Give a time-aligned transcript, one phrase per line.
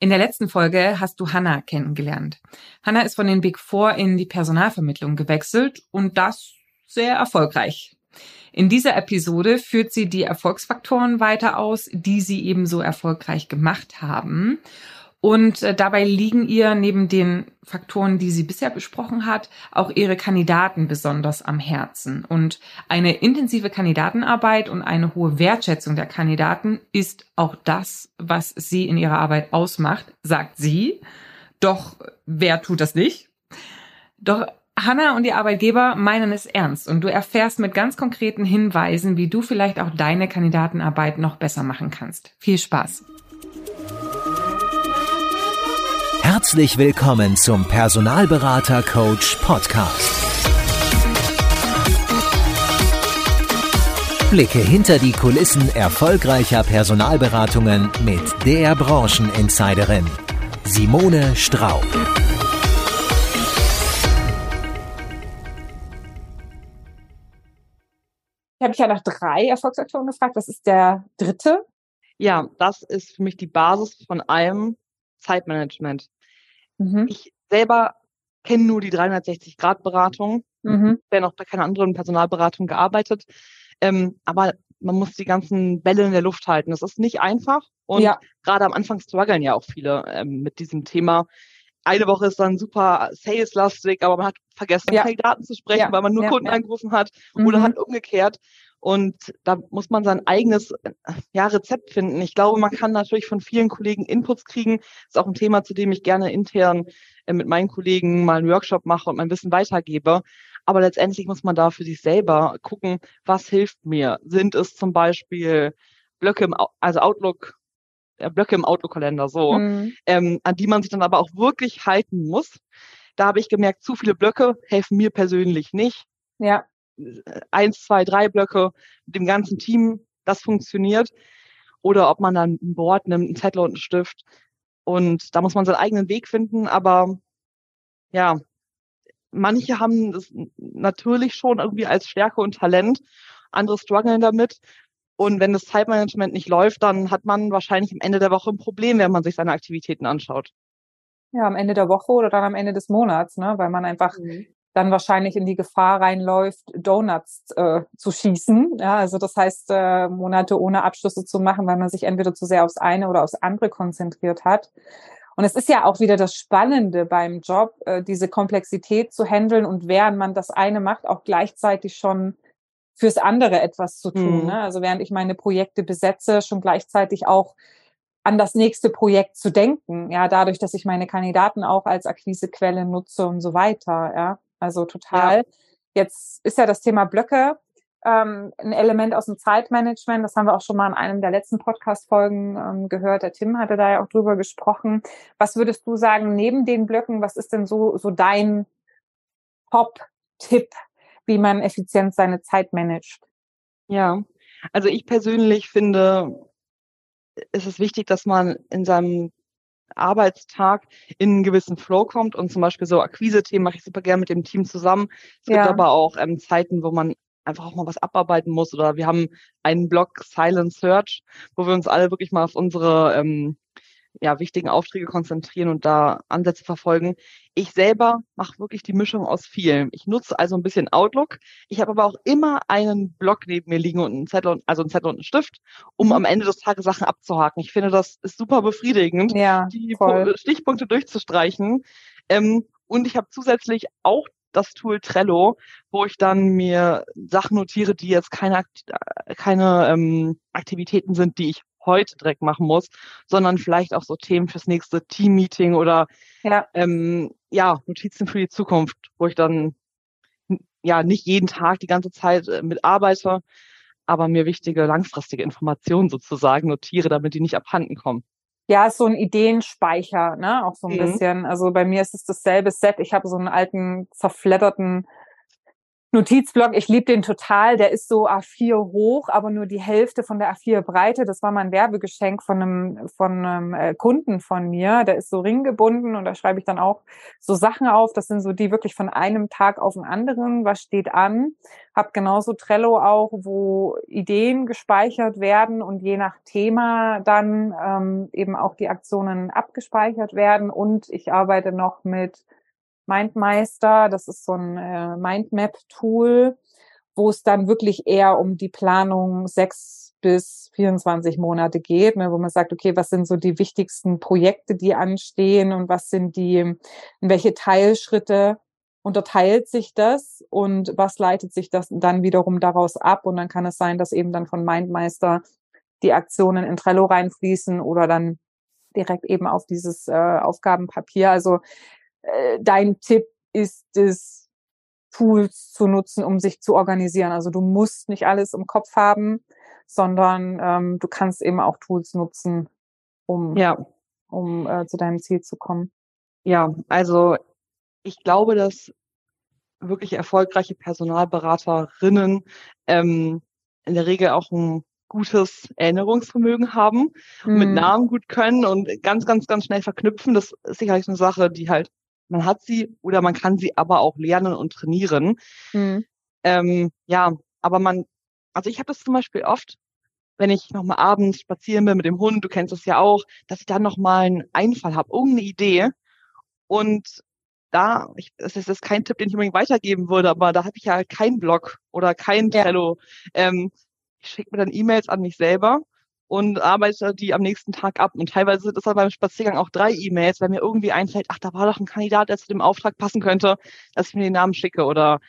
[0.00, 2.40] In der letzten Folge hast du Hannah kennengelernt.
[2.82, 6.54] Hannah ist von den Big Four in die Personalvermittlung gewechselt und das
[6.86, 7.96] sehr erfolgreich.
[8.52, 14.58] In dieser Episode führt sie die Erfolgsfaktoren weiter aus, die sie ebenso erfolgreich gemacht haben.
[15.24, 20.16] Und äh, dabei liegen ihr neben den Faktoren, die sie bisher besprochen hat, auch ihre
[20.18, 22.26] Kandidaten besonders am Herzen.
[22.26, 22.60] Und
[22.90, 28.98] eine intensive Kandidatenarbeit und eine hohe Wertschätzung der Kandidaten ist auch das, was sie in
[28.98, 31.00] ihrer Arbeit ausmacht, sagt sie.
[31.58, 33.30] Doch wer tut das nicht?
[34.18, 34.46] Doch
[34.78, 39.28] Hanna und die Arbeitgeber meinen es ernst und du erfährst mit ganz konkreten Hinweisen, wie
[39.28, 42.34] du vielleicht auch deine Kandidatenarbeit noch besser machen kannst.
[42.40, 43.04] Viel Spaß!
[46.44, 50.12] Herzlich willkommen zum Personalberater Coach Podcast.
[54.30, 60.04] Blicke hinter die Kulissen erfolgreicher Personalberatungen mit der Brancheninsiderin
[60.64, 61.86] Simone Straub.
[68.52, 70.36] Ich habe mich ja nach drei Erfolgsfaktoren gefragt.
[70.36, 71.64] Was ist der dritte?
[72.18, 74.76] Ja, das ist für mich die Basis von allem
[75.20, 76.10] Zeitmanagement.
[76.78, 77.06] Mhm.
[77.08, 77.94] Ich selber
[78.42, 80.44] kenne nur die 360-Grad-Beratung.
[80.62, 80.98] Mhm.
[81.00, 83.24] Ich habe noch bei keiner anderen Personalberatung gearbeitet.
[83.80, 86.70] Ähm, aber man muss die ganzen Bälle in der Luft halten.
[86.70, 87.62] Das ist nicht einfach.
[87.86, 88.18] Und ja.
[88.42, 91.26] gerade am Anfang strugglen ja auch viele ähm, mit diesem Thema.
[91.84, 95.02] Eine Woche ist dann super sales-lastig, aber man hat vergessen, ja.
[95.02, 95.92] Kandidaten zu sprechen, ja.
[95.92, 97.46] weil man nur Kunden angerufen hat mhm.
[97.46, 98.38] oder hat umgekehrt.
[98.84, 100.70] Und da muss man sein eigenes
[101.32, 102.20] ja, Rezept finden.
[102.20, 104.76] Ich glaube, man kann natürlich von vielen Kollegen Inputs kriegen.
[104.76, 106.84] Das ist auch ein Thema, zu dem ich gerne intern
[107.24, 110.20] äh, mit meinen Kollegen mal einen Workshop mache und mein Wissen weitergebe.
[110.66, 114.18] Aber letztendlich muss man da für sich selber gucken, was hilft mir.
[114.22, 115.72] Sind es zum Beispiel
[116.18, 117.54] Blöcke im, also Outlook,
[118.18, 119.94] äh, Blöcke im Outlook-Kalender so, mhm.
[120.04, 122.58] ähm, an die man sich dann aber auch wirklich halten muss.
[123.16, 126.04] Da habe ich gemerkt, zu viele Blöcke helfen mir persönlich nicht.
[126.38, 126.66] Ja
[127.50, 128.70] eins, zwei, drei Blöcke
[129.06, 131.10] mit dem ganzen Team, das funktioniert.
[131.82, 134.24] Oder ob man dann ein Board nimmt, einen Zettel und einen Stift.
[134.84, 136.66] Und da muss man seinen eigenen Weg finden.
[136.66, 137.18] Aber
[138.10, 138.38] ja,
[139.30, 143.00] manche haben das natürlich schon irgendwie als Stärke und Talent.
[143.50, 144.60] Andere strugglen damit.
[145.16, 148.56] Und wenn das Zeitmanagement nicht läuft, dann hat man wahrscheinlich am Ende der Woche ein
[148.56, 150.50] Problem, wenn man sich seine Aktivitäten anschaut.
[151.32, 153.54] Ja, am Ende der Woche oder dann am Ende des Monats, ne?
[153.56, 158.78] weil man einfach mhm dann wahrscheinlich in die Gefahr reinläuft, Donuts äh, zu schießen.
[158.78, 162.44] Ja, also das heißt, äh, Monate ohne Abschlüsse zu machen, weil man sich entweder zu
[162.44, 164.70] sehr aufs eine oder aufs andere konzentriert hat.
[165.36, 169.64] Und es ist ja auch wieder das Spannende beim Job, äh, diese Komplexität zu handeln
[169.64, 172.36] und während man das eine macht, auch gleichzeitig schon
[172.96, 174.42] fürs andere etwas zu tun.
[174.42, 174.46] Mhm.
[174.46, 174.60] Ne?
[174.60, 177.54] Also während ich meine Projekte besetze, schon gleichzeitig auch
[178.24, 180.10] an das nächste Projekt zu denken.
[180.10, 184.12] Ja, dadurch, dass ich meine Kandidaten auch als Akquisequelle nutze und so weiter.
[184.16, 184.38] Ja.
[184.64, 185.38] Also total.
[185.38, 185.42] Ja.
[185.94, 187.58] Jetzt ist ja das Thema Blöcke
[188.04, 190.24] ähm, ein Element aus dem Zeitmanagement.
[190.24, 193.22] Das haben wir auch schon mal in einem der letzten Podcast-Folgen ähm, gehört.
[193.22, 195.02] Der Tim hatte da ja auch drüber gesprochen.
[195.38, 198.66] Was würdest du sagen, neben den Blöcken, was ist denn so, so dein
[199.70, 200.68] Top-Tipp,
[201.26, 203.26] wie man effizient seine Zeit managt?
[203.88, 204.22] Ja,
[204.72, 206.48] also ich persönlich finde,
[207.52, 209.32] es ist wichtig, dass man in seinem
[209.94, 210.86] Arbeitstag
[211.18, 214.28] in einen gewissen Flow kommt und zum Beispiel so Akquise-Themen mache ich super gerne mit
[214.28, 215.08] dem Team zusammen.
[215.40, 215.62] Es ja.
[215.62, 217.14] gibt aber auch ähm, Zeiten, wo man
[217.44, 219.28] einfach auch mal was abarbeiten muss oder wir haben
[219.62, 221.22] einen Blog Silent Search,
[221.56, 223.56] wo wir uns alle wirklich mal auf unsere ähm,
[224.20, 227.16] ja, wichtigen Aufträge konzentrieren und da Ansätze verfolgen.
[227.54, 229.88] Ich selber mache wirklich die Mischung aus vielen.
[229.92, 231.38] Ich nutze also ein bisschen Outlook.
[231.68, 234.82] Ich habe aber auch immer einen Blog neben mir liegen und einen Zettel, und, also
[234.82, 235.58] einen Zettel und einen Stift,
[235.96, 236.12] um mhm.
[236.12, 237.60] am Ende des Tages Sachen abzuhaken.
[237.60, 240.36] Ich finde, das ist super befriedigend, ja, die voll.
[240.36, 241.82] Stichpunkte durchzustreichen.
[242.28, 245.56] Ähm, und ich habe zusätzlich auch das Tool Trello,
[245.90, 248.62] wo ich dann mir Sachen notiere, die jetzt keine,
[249.36, 252.88] keine ähm, Aktivitäten sind, die ich heute direkt machen muss,
[253.26, 256.06] sondern vielleicht auch so Themen fürs nächste Team-Meeting oder
[256.42, 256.66] ja.
[256.74, 259.74] Ähm, ja, Notizen für die Zukunft, wo ich dann
[260.82, 263.40] ja nicht jeden Tag die ganze Zeit äh, mitarbeite,
[264.06, 268.24] aber mir wichtige langfristige Informationen sozusagen notiere, damit die nicht abhanden kommen.
[268.66, 270.98] Ja, ist so ein Ideenspeicher, ne, auch so ein mhm.
[270.98, 271.46] bisschen.
[271.46, 272.96] Also bei mir ist es dasselbe Set.
[272.98, 275.06] Ich habe so einen alten zerfledderten
[276.14, 277.76] Notizblock, ich liebe den total.
[277.76, 281.24] Der ist so A4 hoch, aber nur die Hälfte von der A4 Breite.
[281.24, 285.02] Das war mal ein Werbegeschenk von einem, von einem äh, Kunden von mir.
[285.02, 287.00] Der ist so ringgebunden und da schreibe ich dann auch
[287.40, 288.12] so Sachen auf.
[288.12, 290.64] Das sind so die wirklich von einem Tag auf den anderen.
[290.64, 291.56] Was steht an?
[291.96, 298.54] Hab genauso Trello auch, wo Ideen gespeichert werden und je nach Thema dann ähm, eben
[298.54, 300.70] auch die Aktionen abgespeichert werden.
[300.70, 302.44] Und ich arbeite noch mit
[303.06, 304.08] Mindmeister.
[304.08, 306.56] Das ist so ein äh, Mindmap-Tool,
[307.14, 312.38] wo es dann wirklich eher um die Planung sechs bis 24 Monate geht, ne, wo
[312.38, 316.56] man sagt, okay, was sind so die wichtigsten Projekte, die anstehen und was sind die,
[316.58, 316.78] in
[317.20, 318.56] welche Teilschritte
[319.02, 323.26] unterteilt sich das und was leitet sich das dann wiederum daraus ab?
[323.26, 325.42] Und dann kann es sein, dass eben dann von Mindmeister
[326.02, 328.38] die Aktionen in Trello reinfließen oder dann
[328.96, 331.30] direkt eben auf dieses äh, Aufgabenpapier.
[331.30, 331.58] Also
[332.26, 334.44] äh, dein Tipp ist es,
[335.14, 337.30] Tools zu nutzen, um sich zu organisieren.
[337.30, 339.44] Also du musst nicht alles im Kopf haben,
[339.86, 342.68] sondern ähm, du kannst eben auch Tools nutzen,
[343.26, 343.86] um, ja.
[344.28, 345.92] um äh, zu deinem Ziel zu kommen.
[346.42, 347.36] Ja, also
[348.02, 348.92] ich glaube, dass
[349.80, 352.42] wirklich erfolgreiche Personalberaterinnen
[352.86, 353.42] ähm,
[353.86, 357.10] in der Regel auch ein gutes Erinnerungsvermögen haben,
[357.44, 357.58] mhm.
[357.58, 360.34] mit Namen gut können und ganz, ganz, ganz schnell verknüpfen.
[360.34, 361.90] Das ist sicherlich eine Sache, die halt
[362.34, 365.36] man hat sie oder man kann sie aber auch lernen und trainieren.
[365.72, 366.04] Mhm.
[366.42, 367.32] Ähm, ja,
[367.62, 368.04] aber man,
[368.52, 369.76] also ich habe das zum Beispiel oft,
[370.36, 373.60] wenn ich nochmal abends spazieren bin mit dem Hund, du kennst das ja auch, dass
[373.60, 375.88] ich dann nochmal einen Einfall habe, irgendeine Idee.
[376.66, 377.22] Und
[377.70, 380.84] da, ich, das ist kein Tipp, den ich unbedingt weitergeben würde, aber da habe ich
[380.84, 382.98] ja keinen Blog oder kein Trello.
[383.34, 383.48] Ja.
[383.48, 383.70] Ähm,
[384.20, 385.82] ich schicke mir dann E-Mails an mich selber
[386.34, 388.16] und arbeite die am nächsten Tag ab.
[388.16, 391.38] Und teilweise sind es dann beim Spaziergang auch drei E-Mails, weil mir irgendwie einfällt, ach,
[391.38, 393.54] da war doch ein Kandidat, der zu dem Auftrag passen könnte,
[393.94, 395.20] dass ich mir den Namen schicke oder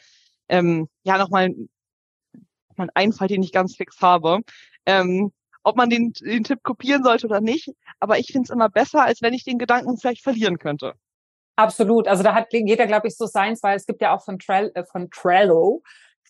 [0.49, 4.39] ähm, ja, nochmal noch mal einen Einfall, den ich ganz fix habe.
[4.87, 5.31] Ähm,
[5.61, 7.69] ob man den, den Tipp kopieren sollte oder nicht,
[7.99, 10.93] aber ich finde es immer besser, als wenn ich den Gedanken vielleicht verlieren könnte.
[11.55, 12.07] Absolut.
[12.07, 14.71] Also da hat jeder, glaube ich, so seins, weil es gibt ja auch von, Trell,
[14.73, 15.83] äh, von Trello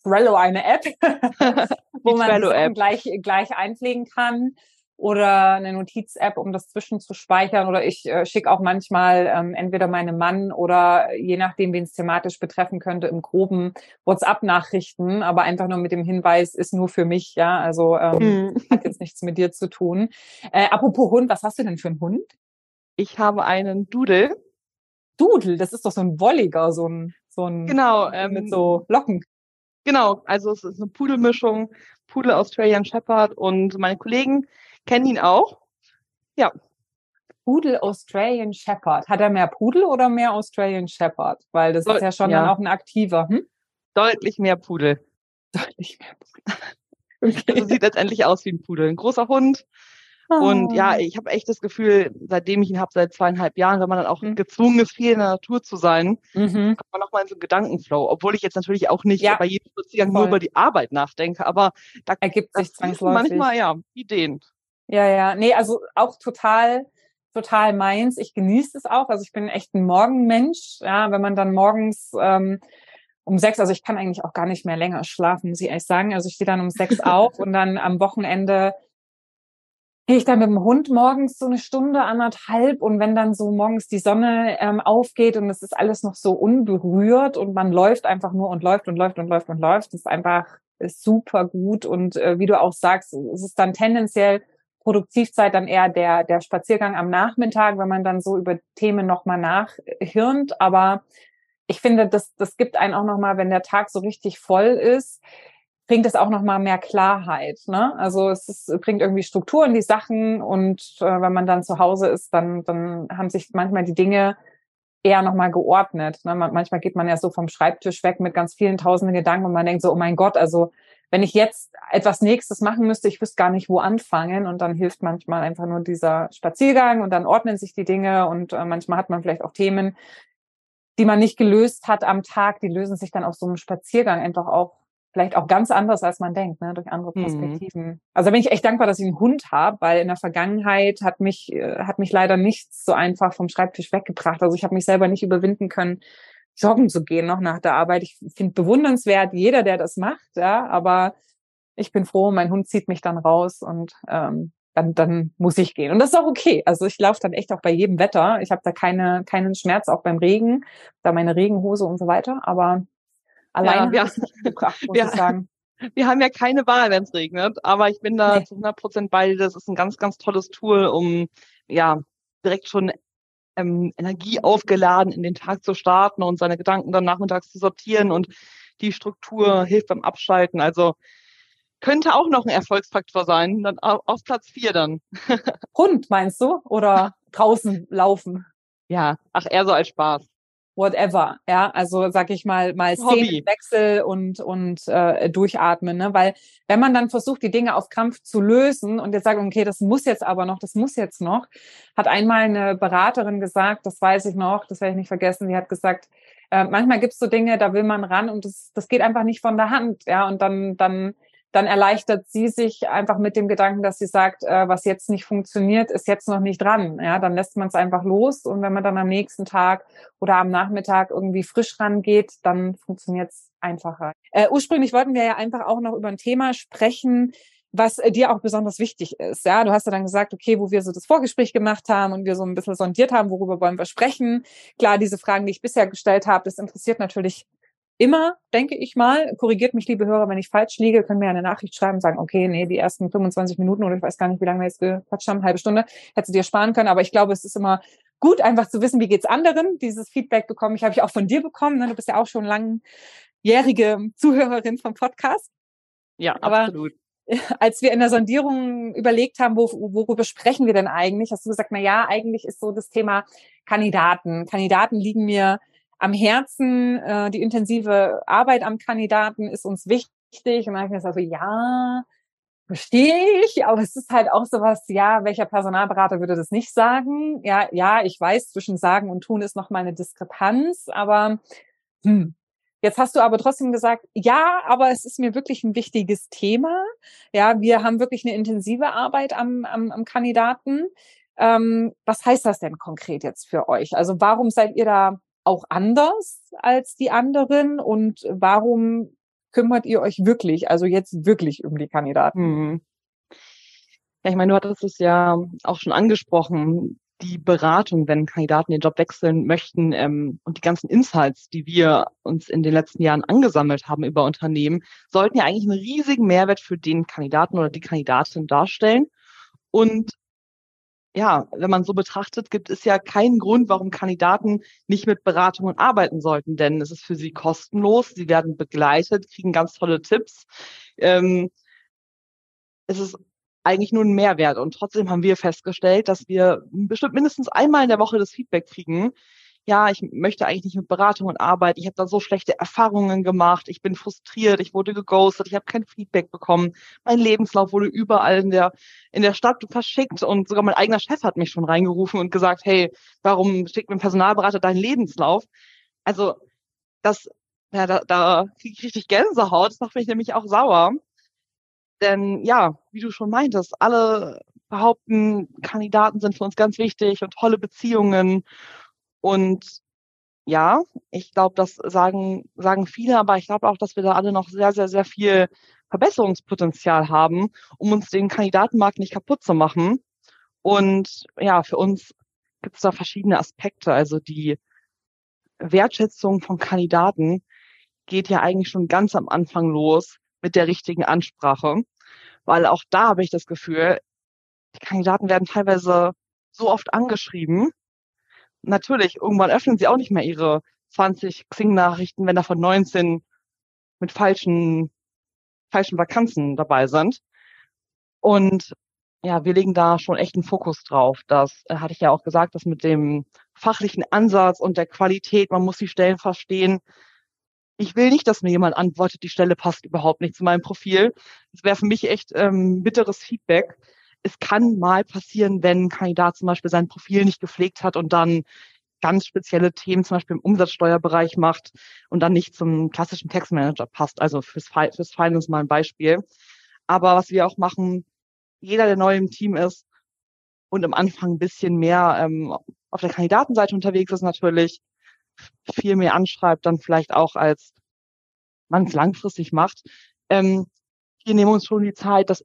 [0.05, 0.85] Trello eine App,
[2.03, 4.55] wo man das gleich, gleich einpflegen kann
[4.97, 7.67] oder eine Notiz-App, um das zwischenzuspeichern.
[7.67, 11.93] Oder ich äh, schicke auch manchmal ähm, entweder meinem Mann oder je nachdem, wen es
[11.93, 13.73] thematisch betreffen könnte, im groben
[14.05, 17.59] WhatsApp-Nachrichten, aber einfach nur mit dem Hinweis, ist nur für mich, ja.
[17.59, 18.55] Also ähm, hm.
[18.69, 20.09] hat jetzt nichts mit dir zu tun.
[20.51, 22.23] Äh, apropos Hund, was hast du denn für einen Hund?
[22.95, 24.37] Ich habe einen Doodle.
[25.17, 28.85] Doodle, das ist doch so ein Wolliger, so ein, so ein genau ähm, mit so
[28.87, 29.21] Locken.
[29.85, 31.71] Genau, also es ist eine Pudelmischung,
[32.07, 34.47] Pudel Australian Shepherd und meine Kollegen
[34.85, 35.61] kennen ihn auch.
[36.35, 36.51] Ja.
[37.45, 39.07] Pudel Australian Shepherd.
[39.07, 41.43] Hat er mehr Pudel oder mehr Australian Shepherd?
[41.51, 42.41] Weil das Deut ist ja schon ja.
[42.41, 43.27] dann auch ein aktiver.
[43.29, 43.45] Hm?
[43.93, 45.05] Deutlich mehr Pudel.
[45.53, 46.55] Deutlich mehr Pudel.
[47.21, 47.53] Okay.
[47.55, 48.87] Also sieht letztendlich aus wie ein Pudel.
[48.87, 49.65] Ein großer Hund,
[50.27, 50.97] und ja, ah.
[50.97, 54.07] ich habe echt das Gefühl, seitdem ich ihn habe, seit zweieinhalb Jahren, wenn man dann
[54.07, 54.35] auch mhm.
[54.35, 56.75] gezwungen ist, viel in der Natur zu sein, mhm.
[56.75, 58.09] kommt man nochmal in so einen Gedankenflow.
[58.09, 61.45] Obwohl ich jetzt natürlich auch nicht ja, bei jedem Spaziergang nur über die Arbeit nachdenke,
[61.45, 61.71] aber
[62.05, 63.29] da ergibt sich zwangsläufig.
[63.29, 64.39] Manchmal ja Ideen.
[64.87, 66.85] Ja, ja, nee, also auch total
[67.35, 68.17] total meins.
[68.17, 69.09] Ich genieße es auch.
[69.09, 70.77] Also ich bin echt ein Morgenmensch.
[70.79, 72.59] Ja, wenn man dann morgens ähm,
[73.25, 75.85] um sechs, also ich kann eigentlich auch gar nicht mehr länger schlafen, muss ich ehrlich
[75.85, 76.13] sagen.
[76.13, 78.73] Also ich stehe dann um sechs auf und dann am Wochenende
[80.07, 83.51] gehe ich dann mit dem Hund morgens so eine Stunde, anderthalb und wenn dann so
[83.51, 88.05] morgens die Sonne ähm, aufgeht und es ist alles noch so unberührt und man läuft
[88.05, 90.45] einfach nur und läuft und läuft und läuft und läuft, das ist einfach
[90.79, 94.43] super gut und äh, wie du auch sagst, es ist dann tendenziell
[94.81, 99.39] Produktivzeit dann eher der der Spaziergang am Nachmittag, wenn man dann so über Themen nochmal
[99.39, 101.03] nachhirnt, aber
[101.67, 105.21] ich finde, das, das gibt einen auch nochmal, wenn der Tag so richtig voll ist,
[105.87, 107.59] bringt es auch noch mal mehr Klarheit.
[107.67, 107.95] Ne?
[107.97, 111.77] Also es ist, bringt irgendwie Struktur in die Sachen und äh, wenn man dann zu
[111.77, 114.35] Hause ist, dann, dann haben sich manchmal die Dinge
[115.03, 116.19] eher noch mal geordnet.
[116.23, 116.33] Ne?
[116.33, 119.65] Manchmal geht man ja so vom Schreibtisch weg mit ganz vielen tausenden Gedanken und man
[119.65, 120.71] denkt so, oh mein Gott, also
[121.11, 124.47] wenn ich jetzt etwas Nächstes machen müsste, ich wüsste gar nicht, wo anfangen.
[124.47, 128.53] Und dann hilft manchmal einfach nur dieser Spaziergang und dann ordnen sich die Dinge und
[128.53, 129.95] äh, manchmal hat man vielleicht auch Themen,
[130.97, 134.19] die man nicht gelöst hat am Tag, die lösen sich dann auf so einem Spaziergang
[134.19, 134.73] einfach auch
[135.15, 137.21] vielleicht auch ganz anders, als man denkt, ne, durch andere mhm.
[137.21, 137.85] Perspektiven.
[137.85, 137.99] Mhm.
[138.13, 141.21] Also bin ich echt dankbar, dass ich einen Hund habe, weil in der Vergangenheit hat
[141.21, 144.43] mich äh, hat mich leider nichts so einfach vom Schreibtisch weggebracht.
[144.43, 146.01] Also ich habe mich selber nicht überwinden können,
[146.57, 148.03] joggen zu gehen noch nach der Arbeit.
[148.03, 151.15] Ich finde bewundernswert jeder, der das macht, ja, aber
[151.77, 155.75] ich bin froh, mein Hund zieht mich dann raus und ähm, dann, dann muss ich
[155.75, 155.93] gehen.
[155.93, 156.61] Und das ist auch okay.
[156.65, 158.39] Also ich laufe dann echt auch bei jedem Wetter.
[158.41, 160.65] Ich habe da keine, keinen Schmerz, auch beim Regen,
[161.03, 162.41] da meine Regenhose und so weiter.
[162.43, 162.85] Aber
[163.55, 164.11] Allein ja, wir,
[164.43, 165.49] gebracht, muss wir, ich sagen.
[165.93, 168.45] Wir haben ja keine Wahl, wenn es regnet, aber ich bin da nee.
[168.45, 169.37] zu 100 Prozent bei dir.
[169.37, 171.27] Das ist ein ganz, ganz tolles Tool, um
[171.67, 171.99] ja
[172.45, 172.93] direkt schon
[173.57, 178.13] ähm, Energie aufgeladen in den Tag zu starten und seine Gedanken dann nachmittags zu sortieren
[178.13, 178.29] und
[178.79, 180.61] die Struktur hilft beim Abschalten.
[180.61, 180.93] Also
[181.81, 185.01] könnte auch noch ein Erfolgsfaktor sein, dann auf Platz vier dann.
[185.77, 186.61] Hund meinst du?
[186.63, 188.45] Oder draußen laufen?
[188.87, 190.25] Ja, ach, eher so als Spaß
[190.75, 196.33] whatever, ja, also sag ich mal mal Szenenwechsel und und äh, durchatmen, ne, weil
[196.67, 199.79] wenn man dann versucht die Dinge auf Krampf zu lösen und jetzt sagt okay, das
[199.79, 201.47] muss jetzt aber noch, das muss jetzt noch,
[201.95, 205.55] hat einmal eine Beraterin gesagt, das weiß ich noch, das werde ich nicht vergessen, die
[205.55, 206.09] hat gesagt,
[206.51, 209.41] äh, manchmal gibt's so Dinge, da will man ran und das das geht einfach nicht
[209.41, 211.15] von der Hand, ja, und dann dann
[211.55, 215.23] dann erleichtert sie sich einfach mit dem Gedanken, dass sie sagt, äh, was jetzt nicht
[215.23, 216.99] funktioniert, ist jetzt noch nicht dran.
[217.01, 219.85] Ja, dann lässt man es einfach los und wenn man dann am nächsten Tag
[220.19, 224.11] oder am Nachmittag irgendwie frisch rangeht, dann funktioniert es einfacher.
[224.31, 227.31] Äh, ursprünglich wollten wir ja einfach auch noch über ein Thema sprechen,
[227.71, 229.45] was äh, dir auch besonders wichtig ist.
[229.45, 232.25] Ja, du hast ja dann gesagt, okay, wo wir so das Vorgespräch gemacht haben und
[232.25, 234.43] wir so ein bisschen sondiert haben, worüber wollen wir sprechen.
[234.77, 237.45] Klar, diese Fragen, die ich bisher gestellt habe, das interessiert natürlich
[237.97, 241.41] immer, denke ich mal, korrigiert mich, liebe Hörer, wenn ich falsch liege, können mir eine
[241.41, 244.45] Nachricht schreiben, sagen, okay, nee, die ersten 25 Minuten oder ich weiß gar nicht, wie
[244.45, 245.85] lange wir jetzt gequatscht haben, halbe Stunde,
[246.15, 246.89] hättest du dir sparen können.
[246.89, 247.81] Aber ich glaube, es ist immer
[248.19, 249.77] gut, einfach zu wissen, wie geht's anderen.
[249.79, 251.77] Dieses Feedback bekomme ich, habe ich auch von dir bekommen.
[251.77, 251.87] Ne?
[251.87, 255.49] Du bist ja auch schon langjährige Zuhörerin vom Podcast.
[256.17, 256.93] Ja, Aber absolut.
[257.59, 261.49] Als wir in der Sondierung überlegt haben, wo, worüber sprechen wir denn eigentlich, hast du
[261.49, 263.25] gesagt, na ja, eigentlich ist so das Thema
[263.65, 264.45] Kandidaten.
[264.45, 265.59] Kandidaten liegen mir
[266.05, 266.97] am Herzen.
[266.99, 270.67] Äh, die intensive Arbeit am Kandidaten ist uns wichtig.
[270.67, 272.03] Und dann habe ich mir gesagt, so, ja,
[272.67, 277.41] verstehe ich, aber es ist halt auch sowas, ja, welcher Personalberater würde das nicht sagen?
[277.43, 281.39] Ja, ja, ich weiß, zwischen sagen und tun ist noch mal eine Diskrepanz, aber
[282.03, 282.35] hm.
[282.81, 286.83] Jetzt hast du aber trotzdem gesagt, ja, aber es ist mir wirklich ein wichtiges Thema.
[287.33, 290.85] Ja, wir haben wirklich eine intensive Arbeit am, am, am Kandidaten.
[291.37, 293.95] Ähm, was heißt das denn konkret jetzt für euch?
[293.97, 299.15] Also warum seid ihr da auch anders als die anderen und warum
[299.51, 302.39] kümmert ihr euch wirklich, also jetzt wirklich um die Kandidaten?
[302.39, 302.81] Hm.
[304.23, 308.81] Ja, ich meine, du hattest es ja auch schon angesprochen, die Beratung, wenn Kandidaten den
[308.81, 313.23] Job wechseln möchten ähm, und die ganzen Insights, die wir uns in den letzten Jahren
[313.23, 317.79] angesammelt haben über Unternehmen, sollten ja eigentlich einen riesigen Mehrwert für den Kandidaten oder die
[317.79, 319.05] Kandidatin darstellen.
[319.71, 320.11] Und
[321.15, 325.77] ja, wenn man so betrachtet, gibt es ja keinen Grund, warum Kandidaten nicht mit Beratungen
[325.77, 330.45] arbeiten sollten, denn es ist für sie kostenlos, sie werden begleitet, kriegen ganz tolle Tipps.
[330.97, 331.51] Ähm,
[332.87, 333.17] es ist
[333.63, 337.89] eigentlich nur ein Mehrwert und trotzdem haben wir festgestellt, dass wir bestimmt mindestens einmal in
[337.89, 339.11] der Woche das Feedback kriegen,
[339.67, 343.67] ja, ich möchte eigentlich nicht mit Beratungen arbeiten, ich habe da so schlechte Erfahrungen gemacht,
[343.67, 348.39] ich bin frustriert, ich wurde geghostet, ich habe kein Feedback bekommen, mein Lebenslauf wurde überall
[348.39, 348.73] in der,
[349.11, 352.61] in der Stadt verschickt und sogar mein eigener Chef hat mich schon reingerufen und gesagt,
[352.63, 352.91] hey,
[353.23, 355.45] warum schickt mir ein Personalberater deinen Lebenslauf?
[356.03, 356.35] Also
[357.01, 357.27] das,
[357.71, 360.91] ja, da, da kriege ich richtig Gänsehaut, das macht mich nämlich auch sauer.
[362.01, 367.33] Denn ja, wie du schon meintest, alle behaupten, Kandidaten sind für uns ganz wichtig und
[367.33, 368.43] tolle Beziehungen
[369.25, 369.81] und
[370.45, 374.31] ja, ich glaube, das sagen, sagen viele, aber ich glaube auch, dass wir da alle
[374.31, 375.47] noch sehr, sehr, sehr viel
[375.89, 380.03] Verbesserungspotenzial haben, um uns den Kandidatenmarkt nicht kaputt zu machen.
[380.61, 382.13] Und ja, für uns
[382.61, 383.91] gibt es da verschiedene Aspekte.
[383.93, 384.59] Also die
[385.57, 387.43] Wertschätzung von Kandidaten
[388.05, 391.81] geht ja eigentlich schon ganz am Anfang los mit der richtigen Ansprache,
[392.43, 393.99] weil auch da habe ich das Gefühl,
[394.75, 396.11] die Kandidaten werden teilweise
[396.51, 397.71] so oft angeschrieben
[398.67, 403.23] natürlich, irgendwann öffnen sie auch nicht mehr ihre 20 Xing-Nachrichten, wenn davon 19
[403.99, 404.91] mit falschen,
[405.71, 407.21] falschen Vakanzen dabei sind.
[408.19, 408.73] Und
[409.23, 411.21] ja, wir legen da schon echt einen Fokus drauf.
[411.27, 415.51] Das äh, hatte ich ja auch gesagt, dass mit dem fachlichen Ansatz und der Qualität,
[415.51, 416.79] man muss die Stellen verstehen.
[417.77, 421.13] Ich will nicht, dass mir jemand antwortet, die Stelle passt überhaupt nicht zu meinem Profil.
[421.51, 423.77] Das wäre für mich echt ähm, bitteres Feedback
[424.25, 428.11] es kann mal passieren, wenn ein Kandidat zum Beispiel sein Profil nicht gepflegt hat und
[428.11, 428.41] dann
[428.99, 431.71] ganz spezielle Themen zum Beispiel im Umsatzsteuerbereich macht
[432.09, 434.19] und dann nicht zum klassischen Textmanager passt.
[434.19, 436.23] Also fürs, fürs Finance mal ein Beispiel.
[436.87, 438.03] Aber was wir auch machen,
[438.61, 439.85] jeder, der neu im Team ist
[440.69, 442.51] und am Anfang ein bisschen mehr ähm,
[442.89, 444.81] auf der Kandidatenseite unterwegs ist natürlich,
[445.71, 447.73] viel mehr anschreibt, dann vielleicht auch als
[448.69, 449.83] man es langfristig macht.
[450.29, 450.65] Ähm,
[451.25, 452.43] wir nehmen uns schon die Zeit, das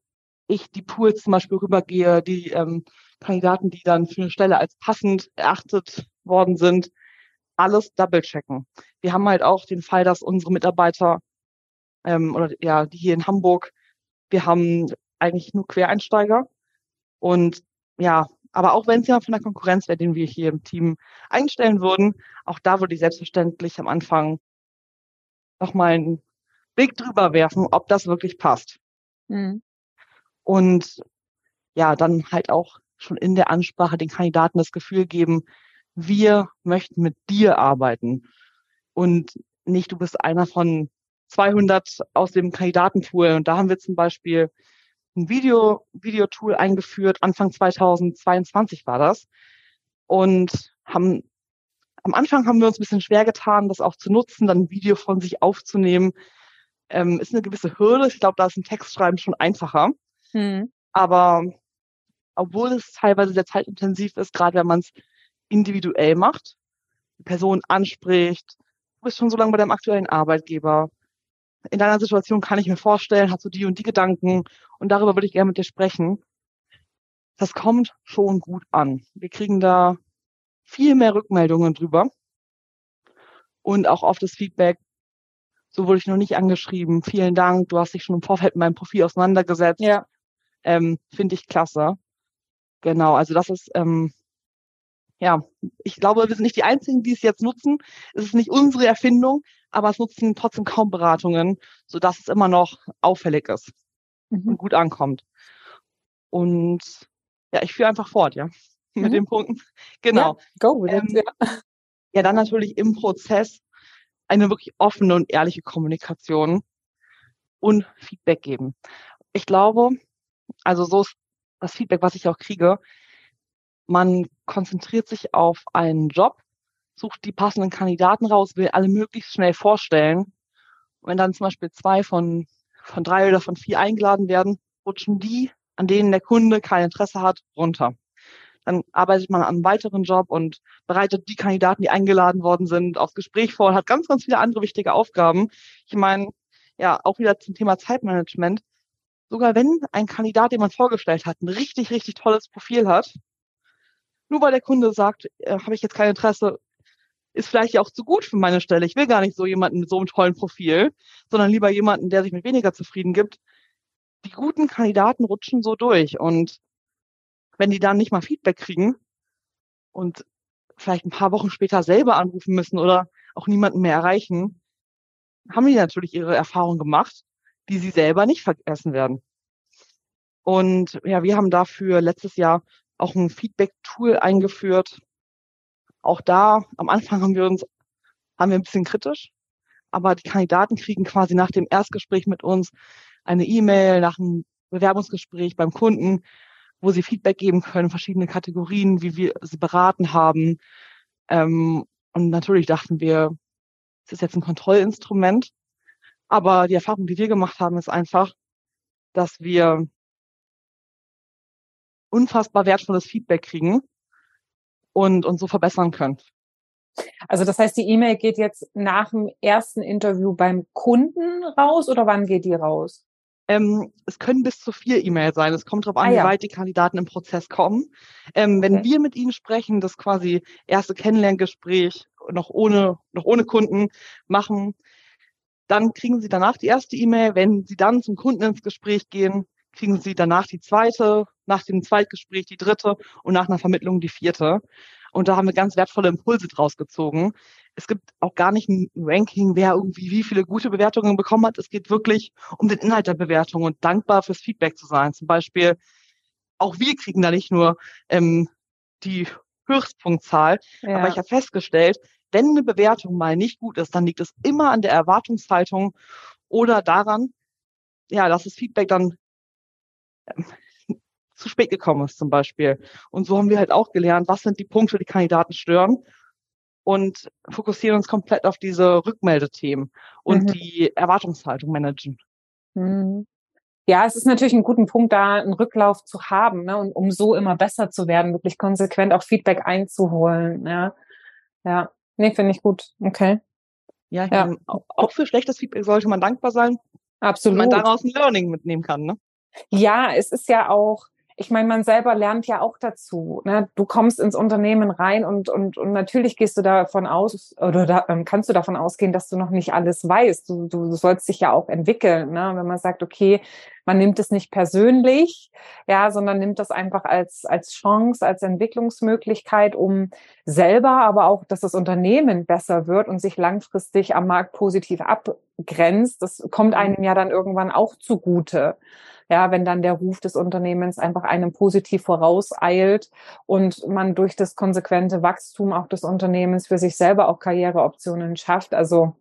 [0.50, 2.84] ich die Pools zum Beispiel rübergehe, die ähm,
[3.20, 6.90] Kandidaten, die dann für eine Stelle als passend erachtet worden sind,
[7.56, 8.66] alles double checken.
[9.00, 11.20] Wir haben halt auch den Fall, dass unsere Mitarbeiter
[12.04, 13.72] ähm, oder ja, die hier in Hamburg,
[14.30, 14.86] wir haben
[15.18, 16.46] eigentlich nur Quereinsteiger
[17.18, 17.62] und
[17.98, 20.96] ja, aber auch wenn es ja von der Konkurrenz wäre, den wir hier im Team
[21.28, 22.14] einstellen würden,
[22.44, 24.40] auch da würde ich selbstverständlich am Anfang
[25.60, 26.22] nochmal einen
[26.74, 28.78] Blick drüber werfen, ob das wirklich passt.
[29.28, 29.62] Mhm.
[30.44, 31.00] Und
[31.74, 35.42] ja, dann halt auch schon in der Ansprache den Kandidaten das Gefühl geben,
[35.94, 38.24] wir möchten mit dir arbeiten
[38.94, 39.32] und
[39.64, 40.90] nicht, du bist einer von
[41.28, 43.32] 200 aus dem Kandidatenpool.
[43.32, 44.50] Und da haben wir zum Beispiel
[45.16, 47.22] ein Video, Videotool eingeführt.
[47.22, 49.26] Anfang 2022 war das.
[50.06, 51.22] Und haben,
[52.02, 54.70] am Anfang haben wir uns ein bisschen schwer getan, das auch zu nutzen, dann ein
[54.70, 56.12] Video von sich aufzunehmen.
[56.88, 58.08] Ähm, ist eine gewisse Hürde.
[58.08, 59.90] Ich glaube, da ist ein Textschreiben schon einfacher.
[60.32, 60.70] Hm.
[60.92, 61.42] Aber
[62.36, 64.90] obwohl es teilweise sehr zeitintensiv ist, gerade wenn man es
[65.48, 66.56] individuell macht,
[67.18, 70.90] die Person anspricht, du bist schon so lange bei deinem aktuellen Arbeitgeber.
[71.70, 74.44] In deiner Situation kann ich mir vorstellen, hast du die und die Gedanken
[74.80, 76.22] und darüber würde ich gerne mit dir sprechen.
[77.38, 79.02] Das kommt schon gut an.
[79.14, 79.96] Wir kriegen da
[80.64, 82.10] viel mehr Rückmeldungen drüber
[83.62, 84.78] und auch oft das Feedback,
[85.70, 87.02] so wurde ich noch nicht angeschrieben.
[87.02, 89.80] Vielen Dank, du hast dich schon im Vorfeld mit meinem Profil auseinandergesetzt.
[89.82, 90.06] Ja.
[90.64, 91.94] Ähm, Finde ich klasse.
[92.82, 94.12] Genau, also das ist, ähm,
[95.18, 95.42] ja,
[95.84, 97.78] ich glaube, wir sind nicht die Einzigen, die es jetzt nutzen.
[98.14, 102.78] Es ist nicht unsere Erfindung, aber es nutzen trotzdem kaum Beratungen, sodass es immer noch
[103.02, 103.72] auffällig ist
[104.30, 104.48] mhm.
[104.48, 105.24] und gut ankommt.
[106.30, 106.82] Und
[107.52, 108.46] ja, ich führe einfach fort, ja,
[108.94, 109.02] mhm.
[109.02, 109.60] mit den Punkten.
[110.00, 110.38] Genau.
[110.38, 111.48] Ja, go with ähm, it, ja.
[112.14, 113.60] ja, dann natürlich im Prozess
[114.26, 116.62] eine wirklich offene und ehrliche Kommunikation
[117.58, 118.74] und Feedback geben.
[119.32, 119.90] Ich glaube,
[120.64, 121.14] also so ist
[121.60, 122.78] das Feedback, was ich auch kriege,
[123.86, 126.40] man konzentriert sich auf einen Job,
[126.94, 130.18] sucht die passenden Kandidaten raus, will alle möglichst schnell vorstellen.
[131.00, 132.46] Und wenn dann zum Beispiel zwei von,
[132.84, 137.20] von drei oder von vier eingeladen werden, rutschen die, an denen der Kunde kein Interesse
[137.20, 137.94] hat, runter.
[138.64, 142.98] Dann arbeitet man an einem weiteren Job und bereitet die Kandidaten, die eingeladen worden sind,
[142.98, 145.48] aufs Gespräch vor und hat ganz, ganz viele andere wichtige Aufgaben.
[145.86, 146.28] Ich meine,
[146.78, 148.62] ja, auch wieder zum Thema Zeitmanagement
[149.30, 153.14] sogar wenn ein Kandidat, den man vorgestellt hat, ein richtig, richtig tolles Profil hat,
[154.28, 156.58] nur weil der Kunde sagt, äh, habe ich jetzt kein Interesse,
[157.32, 158.84] ist vielleicht ja auch zu gut für meine Stelle.
[158.86, 160.92] Ich will gar nicht so jemanden mit so einem tollen Profil,
[161.30, 163.38] sondern lieber jemanden, der sich mit weniger zufrieden gibt.
[164.24, 166.58] Die guten Kandidaten rutschen so durch und
[167.56, 168.96] wenn die dann nicht mal Feedback kriegen
[169.92, 170.26] und
[170.76, 174.60] vielleicht ein paar Wochen später selber anrufen müssen oder auch niemanden mehr erreichen,
[175.52, 177.24] haben die natürlich ihre Erfahrung gemacht
[177.70, 179.22] die sie selber nicht vergessen werden.
[180.42, 182.62] Und ja, wir haben dafür letztes Jahr
[182.98, 185.00] auch ein Feedback-Tool eingeführt.
[186.02, 187.64] Auch da, am Anfang haben wir uns,
[188.38, 189.30] haben wir ein bisschen kritisch,
[189.90, 192.70] aber die Kandidaten kriegen quasi nach dem Erstgespräch mit uns
[193.24, 196.22] eine E-Mail, nach einem Bewerbungsgespräch beim Kunden,
[196.80, 200.58] wo sie Feedback geben können, verschiedene Kategorien, wie wir sie beraten haben.
[201.28, 203.36] Ähm, und natürlich dachten wir,
[204.06, 205.50] es ist jetzt ein Kontrollinstrument,
[206.28, 208.32] aber die Erfahrung, die wir gemacht haben, ist einfach,
[209.12, 209.86] dass wir
[212.10, 213.82] unfassbar wertvolles Feedback kriegen
[214.92, 216.18] und uns so verbessern können.
[217.28, 222.06] Also das heißt, die E-Mail geht jetzt nach dem ersten Interview beim Kunden raus oder
[222.06, 223.04] wann geht die raus?
[223.48, 225.52] Ähm, es können bis zu vier E-Mails sein.
[225.52, 226.22] Es kommt darauf an, ah, ja.
[226.22, 227.86] wie weit die Kandidaten im Prozess kommen.
[228.34, 233.88] Ähm, wenn wir mit ihnen sprechen, das quasi erste Kennenlerngespräch noch ohne, noch ohne Kunden
[234.28, 234.74] machen,
[235.66, 237.34] dann kriegen Sie danach die erste E-Mail.
[237.34, 241.82] Wenn Sie dann zum Kunden ins Gespräch gehen, kriegen Sie danach die zweite, nach dem
[241.82, 244.60] Zweitgespräch die dritte und nach einer Vermittlung die vierte.
[245.12, 247.32] Und da haben wir ganz wertvolle Impulse draus gezogen.
[247.74, 251.58] Es gibt auch gar nicht ein Ranking, wer irgendwie wie viele gute Bewertungen bekommen hat.
[251.58, 255.12] Es geht wirklich um den Inhalt der Bewertung und dankbar fürs Feedback zu sein.
[255.12, 255.76] Zum Beispiel,
[256.58, 257.76] auch wir kriegen da nicht nur
[258.08, 258.48] ähm,
[259.02, 259.26] die
[259.66, 260.98] Höchstpunktzahl, ja.
[260.98, 261.98] aber ich habe festgestellt,
[262.32, 265.96] wenn eine Bewertung mal nicht gut ist, dann liegt es immer an der Erwartungshaltung
[266.48, 267.32] oder daran,
[268.10, 269.16] ja, dass das Feedback dann
[271.34, 272.78] zu spät gekommen ist zum Beispiel.
[273.10, 276.04] Und so haben wir halt auch gelernt, was sind die Punkte, die Kandidaten stören
[276.84, 279.90] und fokussieren uns komplett auf diese Rückmeldethemen
[280.22, 280.46] und mhm.
[280.52, 282.18] die Erwartungshaltung managen.
[282.74, 283.26] Mhm.
[283.86, 287.10] Ja, es ist natürlich ein guter Punkt, da einen Rücklauf zu haben, ne, und um
[287.10, 290.66] so immer besser zu werden, wirklich konsequent auch Feedback einzuholen.
[290.66, 290.94] Ja,
[291.64, 291.90] ja.
[292.16, 292.92] Nee, finde ich gut.
[293.00, 293.40] Okay.
[294.10, 294.46] Ja, ja.
[294.46, 296.76] Meine, auch für schlechtes Feedback sollte man dankbar sein.
[297.20, 297.58] Absolut.
[297.58, 299.16] Wenn man daraus ein Learning mitnehmen kann, ne?
[299.70, 301.06] Ja, es ist ja auch,
[301.40, 303.40] ich meine, man selber lernt ja auch dazu.
[303.46, 303.68] Ne?
[303.74, 308.04] Du kommst ins Unternehmen rein und, und, und natürlich gehst du davon aus, oder da,
[308.08, 310.50] ähm, kannst du davon ausgehen, dass du noch nicht alles weißt.
[310.50, 312.32] Du, du sollst dich ja auch entwickeln.
[312.32, 312.52] Ne?
[312.54, 313.40] Wenn man sagt, okay,
[313.86, 315.50] man nimmt es nicht persönlich,
[315.88, 320.10] ja, sondern nimmt das einfach als, als Chance, als Entwicklungsmöglichkeit, um
[320.44, 325.00] selber, aber auch, dass das Unternehmen besser wird und sich langfristig am Markt positiv
[325.60, 326.22] abgrenzt.
[326.22, 328.76] Das kommt einem ja dann irgendwann auch zugute
[329.30, 333.10] ja, wenn dann der Ruf des Unternehmens einfach einem positiv vorauseilt
[333.46, 338.74] und man durch das konsequente Wachstum auch des Unternehmens für sich selber auch Karriereoptionen schafft.
[338.74, 339.14] Also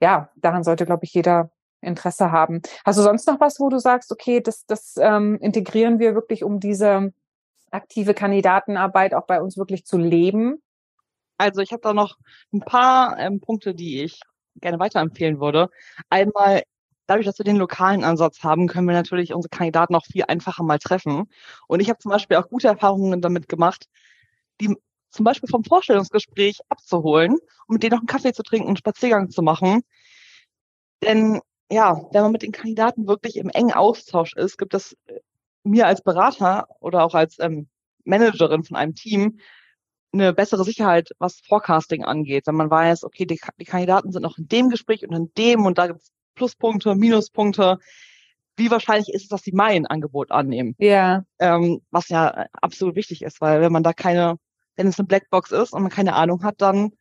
[0.00, 2.62] ja, daran sollte, glaube ich, jeder Interesse haben.
[2.84, 6.44] Hast du sonst noch was, wo du sagst, okay, das, das ähm, integrieren wir wirklich,
[6.44, 7.12] um diese
[7.72, 10.62] aktive Kandidatenarbeit auch bei uns wirklich zu leben?
[11.36, 12.16] Also ich habe da noch
[12.52, 14.20] ein paar ähm, Punkte, die ich
[14.60, 15.68] gerne weiterempfehlen würde.
[16.10, 16.62] Einmal
[17.06, 20.62] dadurch, dass wir den lokalen Ansatz haben, können wir natürlich unsere Kandidaten auch viel einfacher
[20.62, 21.24] mal treffen.
[21.66, 23.86] Und ich habe zum Beispiel auch gute Erfahrungen damit gemacht,
[24.60, 24.76] die
[25.10, 27.32] zum Beispiel vom Vorstellungsgespräch abzuholen
[27.66, 29.82] und mit denen noch einen Kaffee zu trinken, einen Spaziergang zu machen.
[31.02, 31.40] Denn
[31.70, 34.96] ja, wenn man mit den Kandidaten wirklich im engen Austausch ist, gibt es
[35.64, 37.68] mir als Berater oder auch als ähm,
[38.04, 39.38] Managerin von einem Team
[40.12, 42.46] eine bessere Sicherheit, was Forecasting angeht.
[42.46, 45.66] Wenn man weiß, okay, die, die Kandidaten sind noch in dem Gespräch und in dem
[45.66, 47.78] und da gibt es Pluspunkte, Minuspunkte.
[48.56, 50.74] Wie wahrscheinlich ist es, dass sie mein Angebot annehmen?
[50.78, 51.24] Ja.
[51.38, 54.36] Ähm, was ja absolut wichtig ist, weil wenn man da keine,
[54.76, 56.92] wenn es eine Blackbox ist und man keine Ahnung hat, dann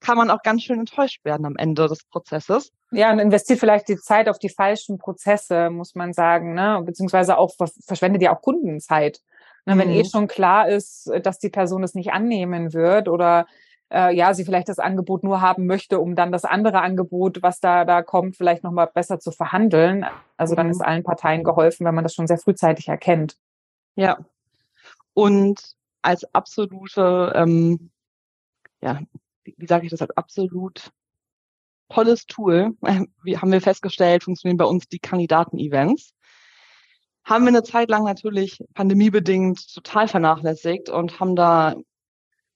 [0.00, 2.72] kann man auch ganz schön enttäuscht werden am Ende des Prozesses.
[2.90, 6.82] Ja, und investiert vielleicht die Zeit auf die falschen Prozesse, muss man sagen, ne?
[6.84, 7.54] Beziehungsweise auch
[7.86, 9.20] verschwendet ja auch Kundenzeit.
[9.66, 9.78] Mhm.
[9.78, 13.46] Wenn eh schon klar ist, dass die Person es nicht annehmen wird oder
[13.92, 17.60] äh, ja, sie vielleicht das Angebot nur haben möchte, um dann das andere Angebot, was
[17.60, 20.06] da, da kommt, vielleicht nochmal besser zu verhandeln.
[20.36, 20.72] Also dann mhm.
[20.72, 23.36] ist allen Parteien geholfen, wenn man das schon sehr frühzeitig erkennt.
[23.96, 24.18] Ja.
[25.12, 27.90] Und als absolute, ähm,
[28.80, 29.00] ja,
[29.44, 30.92] wie, sage ich das, als absolut
[31.88, 36.14] tolles Tool, äh, wie haben wir festgestellt, funktionieren bei uns die Kandidaten-Events.
[37.24, 41.74] Haben wir eine Zeit lang natürlich pandemiebedingt total vernachlässigt und haben da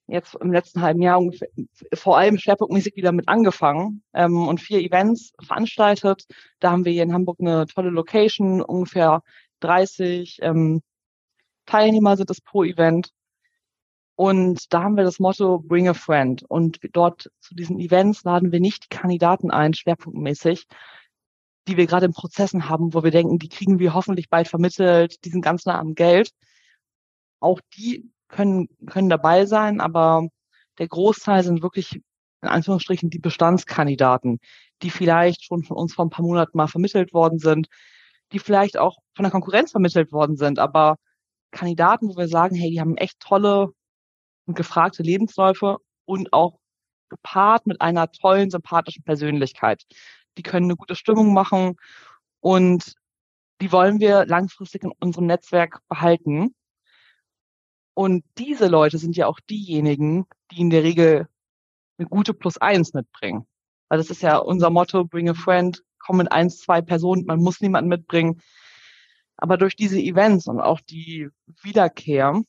[0.06, 1.48] jetzt im letzten halben Jahr ungefähr,
[1.94, 6.24] vor allem schwerpunktmäßig wieder mit angefangen ähm, und vier Events veranstaltet.
[6.60, 9.22] Da haben wir hier in Hamburg eine tolle Location, ungefähr
[9.60, 10.82] 30 ähm,
[11.66, 13.10] Teilnehmer sind es pro Event.
[14.16, 16.42] Und da haben wir das Motto Bring a Friend.
[16.48, 20.66] Und dort zu diesen Events laden wir nicht die Kandidaten ein, schwerpunktmäßig,
[21.66, 25.24] die wir gerade in Prozessen haben, wo wir denken, die kriegen wir hoffentlich bald vermittelt,
[25.24, 26.30] die sind ganz nah am Geld.
[27.40, 30.28] Auch die können, können dabei sein, aber
[30.78, 32.00] der Großteil sind wirklich
[32.42, 34.38] in Anführungsstrichen die Bestandskandidaten,
[34.82, 37.68] die vielleicht schon von uns vor ein paar Monaten mal vermittelt worden sind,
[38.32, 40.96] die vielleicht auch von der Konkurrenz vermittelt worden sind, aber
[41.52, 43.68] Kandidaten, wo wir sagen, hey, die haben echt tolle
[44.46, 46.58] und gefragte Lebensläufe und auch
[47.08, 49.84] gepaart mit einer tollen, sympathischen Persönlichkeit.
[50.36, 51.76] Die können eine gute Stimmung machen
[52.40, 52.94] und
[53.60, 56.54] die wollen wir langfristig in unserem Netzwerk behalten.
[57.94, 61.28] Und diese Leute sind ja auch diejenigen, die in der Regel
[61.98, 63.46] eine gute Plus eins mitbringen.
[63.88, 67.40] Weil das ist ja unser Motto, bring a friend, komm mit eins, zwei Personen, man
[67.40, 68.40] muss niemanden mitbringen.
[69.36, 71.28] Aber durch diese Events und auch die
[71.62, 72.42] Wiederkehr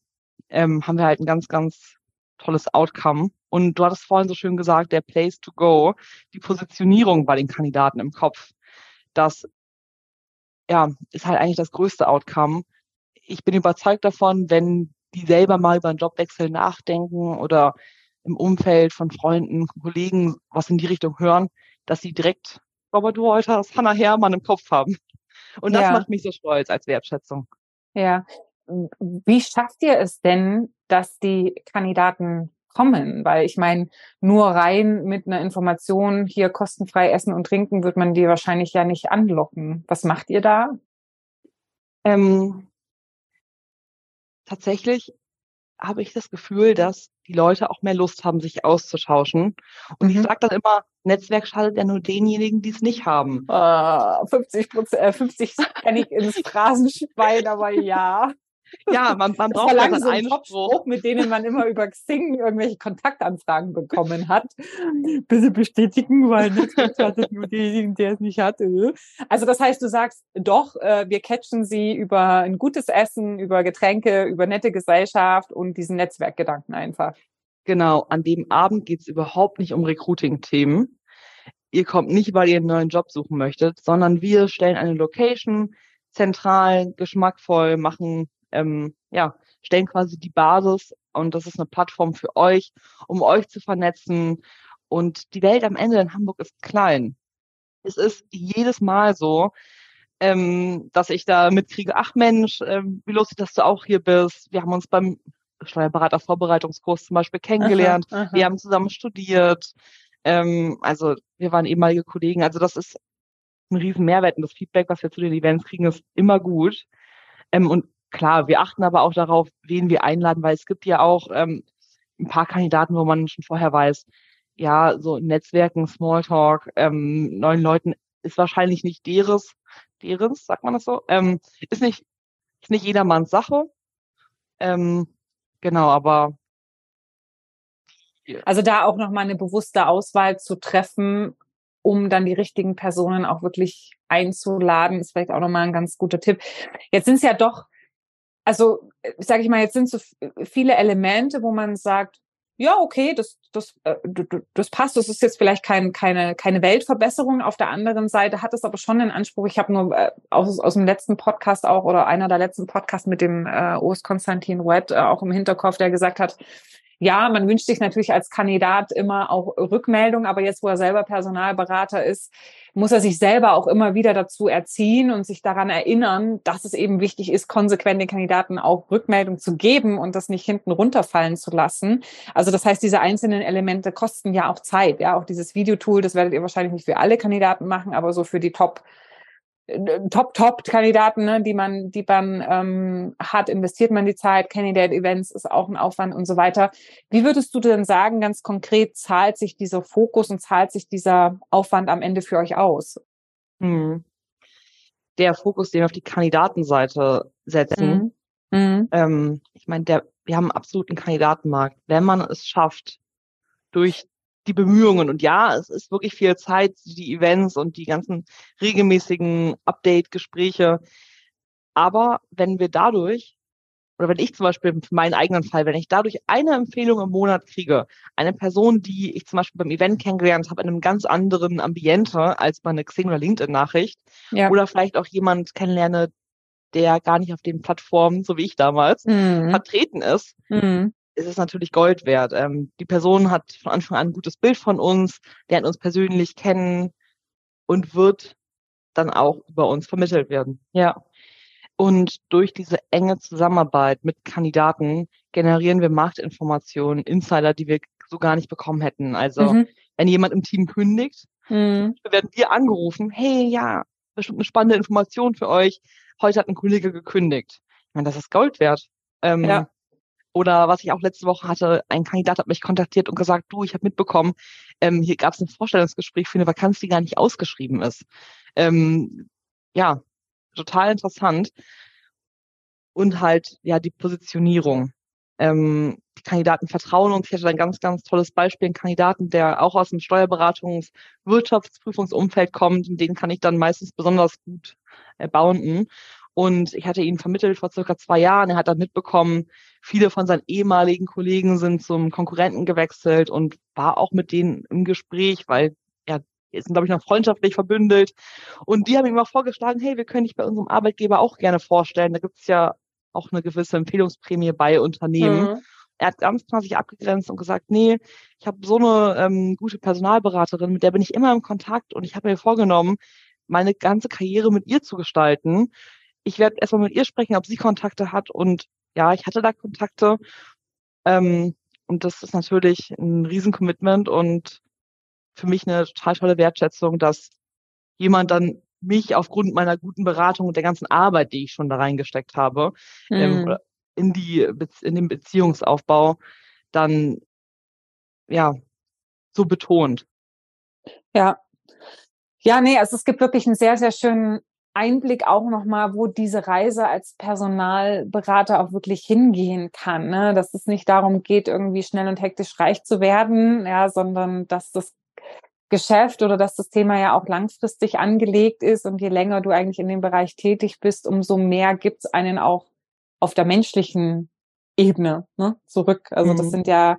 [0.49, 1.97] ähm, haben wir halt ein ganz, ganz
[2.37, 3.29] tolles Outcome.
[3.49, 5.93] Und du hattest vorhin so schön gesagt, der Place to go,
[6.33, 8.51] die Positionierung bei den Kandidaten im Kopf.
[9.13, 9.47] Das
[10.69, 12.63] ja, ist halt eigentlich das größte Outcome.
[13.13, 17.73] Ich bin überzeugt davon, wenn die selber mal über einen Jobwechsel nachdenken oder
[18.23, 21.47] im Umfeld von Freunden, Kollegen was in die Richtung hören,
[21.85, 22.59] dass sie direkt
[22.93, 24.97] Robert Walters, Hannah Herrmann im Kopf haben.
[25.61, 25.91] Und das ja.
[25.91, 27.47] macht mich so stolz als Wertschätzung.
[27.93, 28.25] Ja.
[28.99, 33.25] Wie schafft ihr es denn, dass die Kandidaten kommen?
[33.25, 38.13] Weil ich meine, nur rein mit einer Information hier kostenfrei essen und trinken wird man
[38.13, 39.83] die wahrscheinlich ja nicht anlocken.
[39.87, 40.77] Was macht ihr da?
[42.03, 42.67] Ähm,
[44.45, 45.13] tatsächlich
[45.79, 49.55] habe ich das Gefühl, dass die Leute auch mehr Lust haben, sich auszutauschen.
[49.99, 50.15] Und mhm.
[50.15, 53.45] ich sage dann immer, Netzwerk schadet ja nur denjenigen, die es nicht haben.
[53.49, 58.31] Uh, 50 Prozent, äh, 50 kenne ich ins Phrasenschwein, aber ja.
[58.91, 62.77] Ja, man, man braucht ja so einen Spruch, mit denen man immer über Xing irgendwelche
[62.77, 64.47] Kontaktanfragen bekommen hat.
[65.27, 68.59] Bitte bestätigen, weil Netzwerk hat nur denjenigen, der es nicht hat.
[69.29, 73.63] Also das heißt, du sagst doch, äh, wir catchen sie über ein gutes Essen, über
[73.63, 77.13] Getränke, über nette Gesellschaft und diesen Netzwerkgedanken einfach.
[77.65, 80.99] Genau, an dem Abend geht's überhaupt nicht um Recruiting-Themen.
[81.71, 85.75] Ihr kommt nicht, weil ihr einen neuen Job suchen möchtet, sondern wir stellen eine Location
[86.11, 92.35] zentral, geschmackvoll, machen ähm, ja, stellen quasi die Basis und das ist eine Plattform für
[92.35, 92.71] euch,
[93.07, 94.41] um euch zu vernetzen.
[94.87, 97.15] Und die Welt am Ende in Hamburg ist klein.
[97.83, 99.51] Es ist jedes Mal so,
[100.19, 104.47] ähm, dass ich da mitkriege, ach Mensch, ähm, wie lustig, dass du auch hier bist.
[104.51, 105.19] Wir haben uns beim
[105.61, 108.05] Steuerberater-Vorbereitungskurs zum Beispiel kennengelernt.
[108.11, 108.29] Aha, aha.
[108.33, 109.73] Wir haben zusammen studiert.
[110.23, 112.43] Ähm, also wir waren ehemalige Kollegen.
[112.43, 112.97] Also das ist
[113.71, 116.85] ein riesen Mehrwert und das Feedback, was wir zu den Events kriegen, ist immer gut.
[117.51, 120.99] Ähm, und klar, wir achten aber auch darauf, wen wir einladen, weil es gibt ja
[120.99, 121.63] auch ähm,
[122.19, 124.05] ein paar Kandidaten, wo man schon vorher weiß,
[124.55, 129.53] ja, so Netzwerken, Smalltalk, ähm, neuen Leuten ist wahrscheinlich nicht deres,
[130.01, 132.05] deres, sagt man das so, ähm, ist nicht,
[132.61, 133.65] ist nicht jedermanns Sache.
[134.59, 135.07] Ähm,
[135.61, 136.37] genau, aber
[138.45, 141.35] also da auch nochmal eine bewusste Auswahl zu treffen,
[141.81, 146.19] um dann die richtigen Personen auch wirklich einzuladen, ist vielleicht auch nochmal ein ganz guter
[146.19, 146.41] Tipp.
[146.91, 147.65] Jetzt sind es ja doch,
[148.45, 149.97] also sage ich mal, jetzt sind so
[150.43, 152.19] viele Elemente, wo man sagt,
[152.57, 153.95] ja, okay, das, das, äh,
[154.53, 154.95] das passt.
[154.95, 157.41] Das ist jetzt vielleicht kein, keine, keine Weltverbesserung.
[157.41, 159.47] Auf der anderen Seite hat es aber schon den Anspruch.
[159.47, 163.07] Ich habe nur äh, aus, aus dem letzten Podcast auch oder einer der letzten Podcasts
[163.07, 166.37] mit dem äh, Urs Konstantin Wett äh, auch im Hinterkopf, der gesagt hat,
[166.99, 171.03] ja, man wünscht sich natürlich als Kandidat immer auch Rückmeldung, aber jetzt, wo er selber
[171.03, 172.31] Personalberater ist,
[172.75, 176.73] muss er sich selber auch immer wieder dazu erziehen und sich daran erinnern, dass es
[176.73, 181.37] eben wichtig ist, konsequent den Kandidaten auch Rückmeldung zu geben und das nicht hinten runterfallen
[181.37, 182.03] zu lassen.
[182.33, 184.99] Also das heißt, diese einzelnen Elemente kosten ja auch Zeit.
[184.99, 188.25] Ja, auch dieses Videotool, das werdet ihr wahrscheinlich nicht für alle Kandidaten machen, aber so
[188.25, 188.83] für die Top
[189.67, 194.49] Top-Top-Kandidaten, ne, die man, die man ähm, hat, investiert man die Zeit.
[194.51, 196.71] Candidate-Events ist auch ein Aufwand und so weiter.
[197.09, 201.39] Wie würdest du denn sagen, ganz konkret, zahlt sich dieser Fokus und zahlt sich dieser
[201.49, 203.01] Aufwand am Ende für euch aus?
[203.59, 204.03] Hm.
[205.17, 208.11] Der Fokus, den wir auf die Kandidatenseite setzen.
[208.51, 208.59] Mhm.
[208.59, 208.87] Mhm.
[208.91, 209.85] Ähm, ich meine,
[210.25, 211.77] wir haben einen absoluten Kandidatenmarkt.
[211.87, 212.99] Wenn man es schafft,
[213.71, 214.07] durch
[214.47, 215.09] die Bemühungen.
[215.09, 218.25] Und ja, es ist wirklich viel Zeit, die Events und die ganzen
[218.61, 220.79] regelmäßigen Update-Gespräche.
[221.73, 223.35] Aber wenn wir dadurch,
[223.97, 227.09] oder wenn ich zum Beispiel für meinen eigenen Fall, wenn ich dadurch eine Empfehlung im
[227.09, 231.05] Monat kriege, eine Person, die ich zum Beispiel beim Event kennengelernt habe, in einem ganz
[231.05, 233.99] anderen Ambiente als meine Xing- oder LinkedIn-Nachricht,
[234.31, 234.49] ja.
[234.49, 236.11] oder vielleicht auch jemand kennenlerne,
[236.73, 239.49] der gar nicht auf den Plattformen, so wie ich damals, mhm.
[239.49, 242.33] vertreten ist, mhm ist es natürlich Gold wert.
[242.33, 246.35] Ähm, die Person hat von Anfang an ein gutes Bild von uns, lernt uns persönlich
[246.35, 246.91] kennen
[247.65, 248.35] und wird
[248.93, 250.59] dann auch über uns vermittelt werden.
[250.73, 251.03] Ja.
[251.77, 258.35] Und durch diese enge Zusammenarbeit mit Kandidaten generieren wir Marktinformationen, Insider, die wir so gar
[258.35, 259.15] nicht bekommen hätten.
[259.15, 259.67] Also mhm.
[259.97, 261.95] wenn jemand im Team kündigt, mhm.
[262.09, 263.83] werden wir angerufen, hey, ja,
[264.15, 265.81] bestimmt eine spannende Information für euch.
[266.21, 267.59] Heute hat ein Kollege gekündigt.
[267.69, 268.87] Ich meine, das ist Gold wert.
[269.21, 269.67] Ähm, ja.
[270.35, 273.63] Oder was ich auch letzte Woche hatte, ein Kandidat hat mich kontaktiert und gesagt, du,
[273.63, 274.33] ich habe mitbekommen,
[274.81, 278.03] ähm, hier gab es ein Vorstellungsgespräch für eine Vakanz, die gar nicht ausgeschrieben ist.
[278.57, 279.29] Ähm,
[279.73, 280.01] ja,
[280.53, 281.51] total interessant.
[282.91, 284.91] Und halt, ja, die Positionierung.
[285.37, 287.27] Ähm, die Kandidaten vertrauen uns.
[287.27, 290.91] Ich hatte ein ganz, ganz tolles Beispiel, ein Kandidaten, der auch aus dem Steuerberatungs-,
[291.23, 294.75] Wirtschaftsprüfungsumfeld kommt, und den kann ich dann meistens besonders gut
[295.17, 295.87] äh, bounden.
[296.35, 298.51] Und ich hatte ihn vermittelt vor circa zwei Jahren.
[298.51, 299.47] Er hat dann mitbekommen,
[299.81, 304.83] viele von seinen ehemaligen Kollegen sind zum Konkurrenten gewechselt und war auch mit denen im
[304.83, 305.75] Gespräch, weil
[306.55, 308.13] die sind, glaube ich, noch freundschaftlich verbündelt.
[308.65, 311.59] Und die haben ihm auch vorgeschlagen, hey, wir können dich bei unserem Arbeitgeber auch gerne
[311.59, 312.13] vorstellen.
[312.13, 312.75] Da gibt es ja
[313.13, 315.53] auch eine gewisse Empfehlungsprämie bei Unternehmen.
[315.53, 315.61] Mhm.
[315.97, 317.97] Er hat ganz klar sich abgegrenzt und gesagt, nee,
[318.39, 322.03] ich habe so eine ähm, gute Personalberaterin, mit der bin ich immer im Kontakt und
[322.03, 322.97] ich habe mir vorgenommen,
[323.47, 325.71] meine ganze Karriere mit ihr zu gestalten
[326.25, 328.29] ich werde erstmal mit ihr sprechen, ob sie Kontakte hat.
[328.29, 330.17] Und ja, ich hatte da Kontakte.
[331.05, 334.61] Ähm, und das ist natürlich ein Riesencommitment und
[335.35, 337.29] für mich eine total tolle Wertschätzung, dass
[337.97, 341.75] jemand dann mich aufgrund meiner guten Beratung und der ganzen Arbeit, die ich schon da
[341.75, 342.73] reingesteckt habe,
[343.11, 343.51] ähm, mhm.
[343.51, 343.57] ähm,
[343.95, 344.47] in die
[344.81, 346.17] in den Beziehungsaufbau
[346.71, 347.19] dann
[348.27, 348.53] ja
[349.33, 350.07] so betont.
[351.13, 351.39] Ja.
[352.39, 354.41] Ja, nee, also es gibt wirklich einen sehr, sehr schönen
[354.75, 360.09] Einblick auch nochmal, wo diese Reise als Personalberater auch wirklich hingehen kann.
[360.09, 360.33] Ne?
[360.33, 364.71] Dass es nicht darum geht, irgendwie schnell und hektisch reich zu werden, ja, sondern dass
[364.71, 364.93] das
[365.69, 369.79] Geschäft oder dass das Thema ja auch langfristig angelegt ist und je länger du eigentlich
[369.79, 372.65] in dem Bereich tätig bist, umso mehr gibt's einen auch
[373.19, 374.29] auf der menschlichen
[374.77, 376.09] Ebene ne, zurück.
[376.11, 376.37] Also mhm.
[376.37, 376.97] das sind ja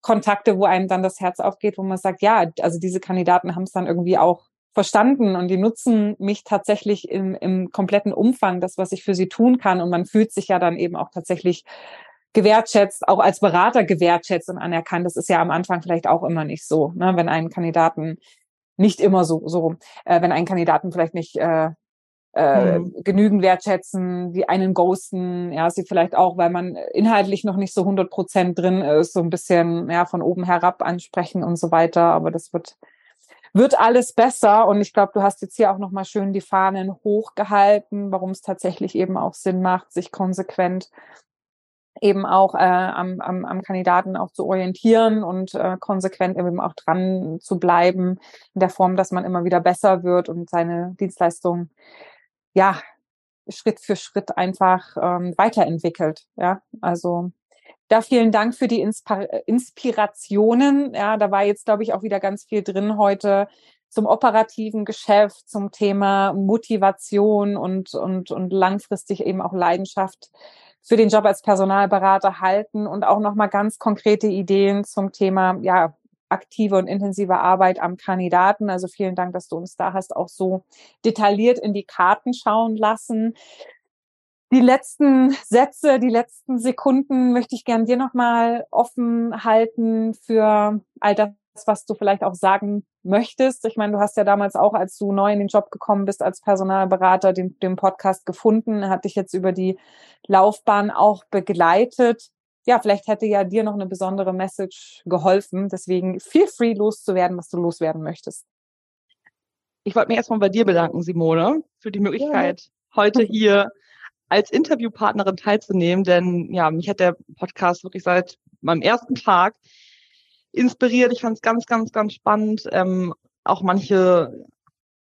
[0.00, 3.64] Kontakte, wo einem dann das Herz aufgeht, wo man sagt, ja, also diese Kandidaten haben
[3.64, 8.76] es dann irgendwie auch verstanden und die nutzen mich tatsächlich im, im kompletten Umfang, das,
[8.76, 9.80] was ich für sie tun kann.
[9.80, 11.64] Und man fühlt sich ja dann eben auch tatsächlich
[12.32, 15.06] gewertschätzt, auch als Berater gewertschätzt und anerkannt.
[15.06, 17.12] Das ist ja am Anfang vielleicht auch immer nicht so, ne?
[17.16, 18.18] wenn einen Kandidaten
[18.76, 21.70] nicht immer so, so äh, wenn einen Kandidaten vielleicht nicht äh,
[22.34, 22.92] äh, mhm.
[23.04, 27.82] genügend wertschätzen, die einen ghosten, ja, sie vielleicht auch, weil man inhaltlich noch nicht so
[27.82, 32.02] 100 Prozent drin ist, so ein bisschen ja von oben herab ansprechen und so weiter.
[32.02, 32.76] Aber das wird
[33.54, 34.66] wird alles besser.
[34.66, 38.42] Und ich glaube, du hast jetzt hier auch nochmal schön die Fahnen hochgehalten, warum es
[38.42, 40.90] tatsächlich eben auch Sinn macht, sich konsequent
[42.00, 46.74] eben auch äh, am, am, am Kandidaten auch zu orientieren und äh, konsequent eben auch
[46.74, 48.18] dran zu bleiben
[48.54, 51.70] in der Form, dass man immer wieder besser wird und seine Dienstleistung
[52.52, 52.80] ja
[53.48, 56.26] Schritt für Schritt einfach ähm, weiterentwickelt.
[56.36, 57.30] Ja, also
[57.88, 60.94] da vielen Dank für die Inspir Inspirationen.
[60.94, 63.48] Ja, da war jetzt, glaube ich, auch wieder ganz viel drin heute
[63.88, 70.30] zum operativen Geschäft, zum Thema Motivation und, und, und langfristig eben auch Leidenschaft
[70.82, 75.94] für den Job als Personalberater halten und auch nochmal ganz konkrete Ideen zum Thema, ja,
[76.28, 78.68] aktive und intensive Arbeit am Kandidaten.
[78.68, 80.64] Also vielen Dank, dass du uns da hast auch so
[81.04, 83.34] detailliert in die Karten schauen lassen
[84.54, 91.14] die letzten Sätze, die letzten Sekunden möchte ich gern dir nochmal offen halten für all
[91.16, 91.30] das,
[91.66, 93.64] was du vielleicht auch sagen möchtest.
[93.64, 96.22] Ich meine, du hast ja damals auch, als du neu in den Job gekommen bist
[96.22, 99.76] als Personalberater, den, den Podcast gefunden, hat dich jetzt über die
[100.28, 102.30] Laufbahn auch begleitet.
[102.64, 105.68] Ja, vielleicht hätte ja dir noch eine besondere Message geholfen.
[105.68, 108.46] Deswegen feel free loszuwerden, was du loswerden möchtest.
[109.82, 112.96] Ich wollte mich erstmal bei dir bedanken, Simone, für die Möglichkeit, ja.
[112.96, 113.70] heute hier
[114.34, 119.54] als Interviewpartnerin teilzunehmen, denn ja, mich hat der Podcast wirklich seit meinem ersten Tag
[120.50, 121.12] inspiriert.
[121.12, 124.44] Ich fand es ganz, ganz, ganz spannend, ähm, auch manche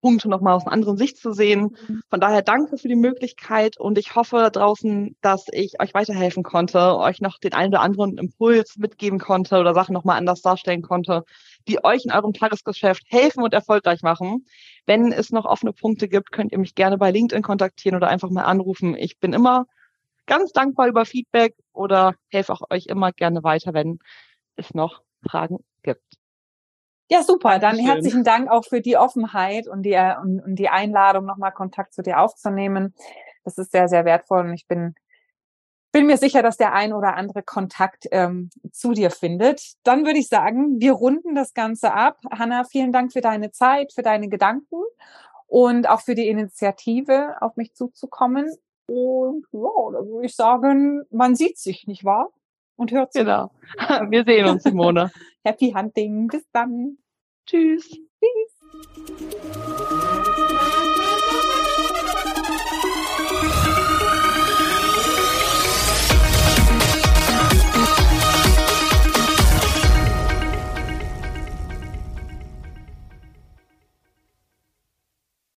[0.02, 1.78] Punkte nochmal aus einer anderen Sicht zu sehen.
[2.10, 6.98] Von daher danke für die Möglichkeit und ich hoffe draußen, dass ich euch weiterhelfen konnte,
[6.98, 11.24] euch noch den einen oder anderen Impuls mitgeben konnte oder Sachen nochmal anders darstellen konnte,
[11.68, 14.46] die euch in eurem Tagesgeschäft helfen und erfolgreich machen.
[14.86, 18.30] Wenn es noch offene Punkte gibt, könnt ihr mich gerne bei LinkedIn kontaktieren oder einfach
[18.30, 18.96] mal anrufen.
[18.96, 19.66] Ich bin immer
[20.26, 24.00] ganz dankbar über Feedback oder helfe auch euch immer gerne weiter, wenn
[24.56, 26.21] es noch Fragen gibt.
[27.12, 27.60] Ja, super.
[27.60, 27.86] Dann Schön.
[27.88, 32.02] herzlichen Dank auch für die Offenheit und die, und, und die Einladung, nochmal Kontakt zu
[32.04, 32.96] dir aufzunehmen.
[33.44, 34.96] Das ist sehr, sehr wertvoll und ich bin,
[35.92, 39.74] bin mir sicher, dass der ein oder andere Kontakt ähm, zu dir findet.
[39.84, 42.18] Dann würde ich sagen, wir runden das Ganze ab.
[42.32, 44.82] Hanna, vielen Dank für deine Zeit, für deine Gedanken
[45.48, 48.46] und auch für die Initiative, auf mich zuzukommen.
[48.86, 52.30] Und ja, da würde ich sagen, man sieht sich, nicht wahr?
[52.82, 53.22] Und hört sich.
[53.22, 53.52] Genau.
[54.10, 55.12] Wir sehen uns, Simone.
[55.46, 56.26] Happy Hunting.
[56.26, 56.98] Bis dann.
[57.46, 57.88] Tschüss.
[58.20, 58.58] Tschüss.